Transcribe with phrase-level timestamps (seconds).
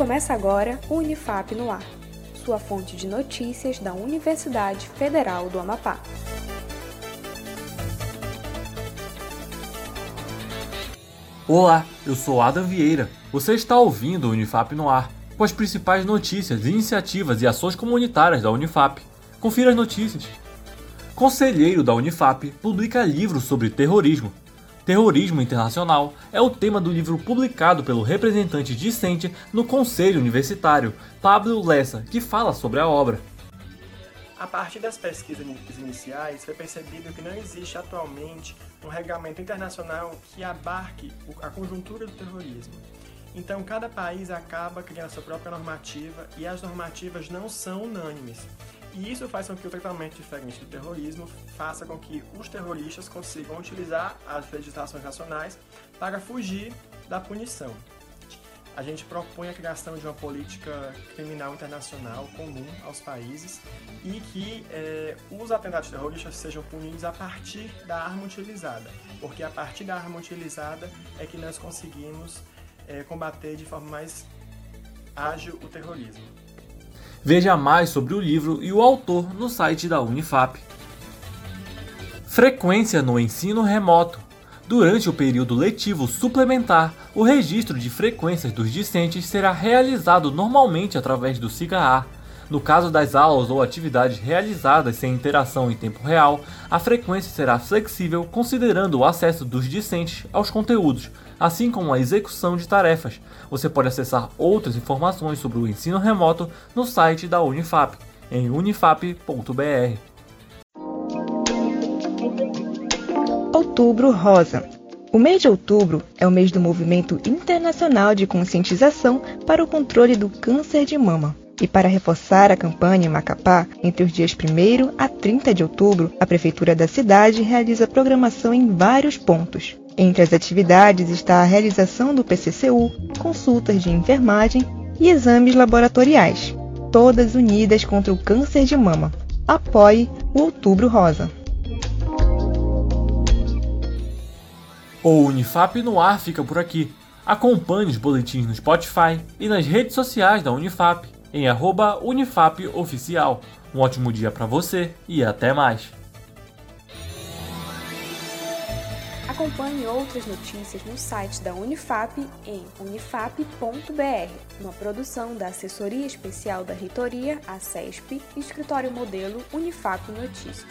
[0.00, 1.84] Começa agora o Unifap no Ar,
[2.42, 6.00] sua fonte de notícias da Universidade Federal do Amapá.
[11.46, 13.10] Olá, eu sou Adam Vieira.
[13.30, 18.40] Você está ouvindo o Unifap no Ar, com as principais notícias, iniciativas e ações comunitárias
[18.40, 19.02] da Unifap.
[19.38, 20.26] Confira as notícias.
[21.14, 24.32] Conselheiro da Unifap publica livro sobre terrorismo.
[24.90, 30.92] Terrorismo Internacional é o tema do livro publicado pelo representante discente no Conselho Universitário,
[31.22, 33.20] Pablo Lessa, que fala sobre a obra.
[34.36, 35.46] A partir das pesquisas
[35.78, 42.12] iniciais, foi percebido que não existe atualmente um regulamento internacional que abarque a conjuntura do
[42.12, 42.74] terrorismo.
[43.32, 48.44] Então, cada país acaba criando a sua própria normativa e as normativas não são unânimes.
[48.94, 51.26] E isso faz com que o tratamento diferente do terrorismo
[51.56, 55.58] faça com que os terroristas consigam utilizar as legislações nacionais
[55.98, 56.72] para fugir
[57.08, 57.74] da punição.
[58.76, 63.60] A gente propõe a criação de uma política criminal internacional comum aos países
[64.04, 68.88] e que eh, os atentados terroristas sejam punidos a partir da arma utilizada,
[69.20, 72.40] porque a partir da arma utilizada é que nós conseguimos
[72.86, 74.24] eh, combater de forma mais
[75.16, 76.24] ágil o terrorismo.
[77.22, 80.58] Veja mais sobre o livro e o autor no site da Unifap.
[82.26, 84.18] Frequência no ensino remoto.
[84.66, 91.38] Durante o período letivo suplementar, o registro de frequências dos discentes será realizado normalmente através
[91.38, 92.06] do SIGA-A.
[92.50, 97.60] No caso das aulas ou atividades realizadas sem interação em tempo real, a frequência será
[97.60, 103.20] flexível considerando o acesso dos discentes aos conteúdos, assim como a execução de tarefas.
[103.48, 107.96] Você pode acessar outras informações sobre o ensino remoto no site da Unifap,
[108.32, 109.96] em unifap.br.
[113.54, 114.68] Outubro Rosa.
[115.12, 120.16] O mês de outubro é o mês do Movimento Internacional de Conscientização para o Controle
[120.16, 121.36] do Câncer de Mama.
[121.60, 126.10] E para reforçar a campanha em Macapá, entre os dias 1 a 30 de outubro,
[126.18, 129.76] a Prefeitura da cidade realiza programação em vários pontos.
[129.98, 134.64] Entre as atividades está a realização do PCCU, consultas de enfermagem
[134.98, 136.54] e exames laboratoriais,
[136.90, 139.12] todas unidas contra o câncer de mama.
[139.46, 141.30] Apoie o Outubro Rosa.
[145.02, 146.90] O Unifap no ar fica por aqui.
[147.26, 151.46] Acompanhe os boletins no Spotify e nas redes sociais da Unifap, em
[152.02, 153.40] @unifapoficial.
[153.74, 155.90] Um ótimo dia para você e até mais.
[159.28, 164.30] Acompanhe outras notícias no site da Unifap em unifap.br,
[164.60, 170.66] uma produção da Assessoria Especial da Reitoria, a CESP, Escritório Modelo Unifap Notícias.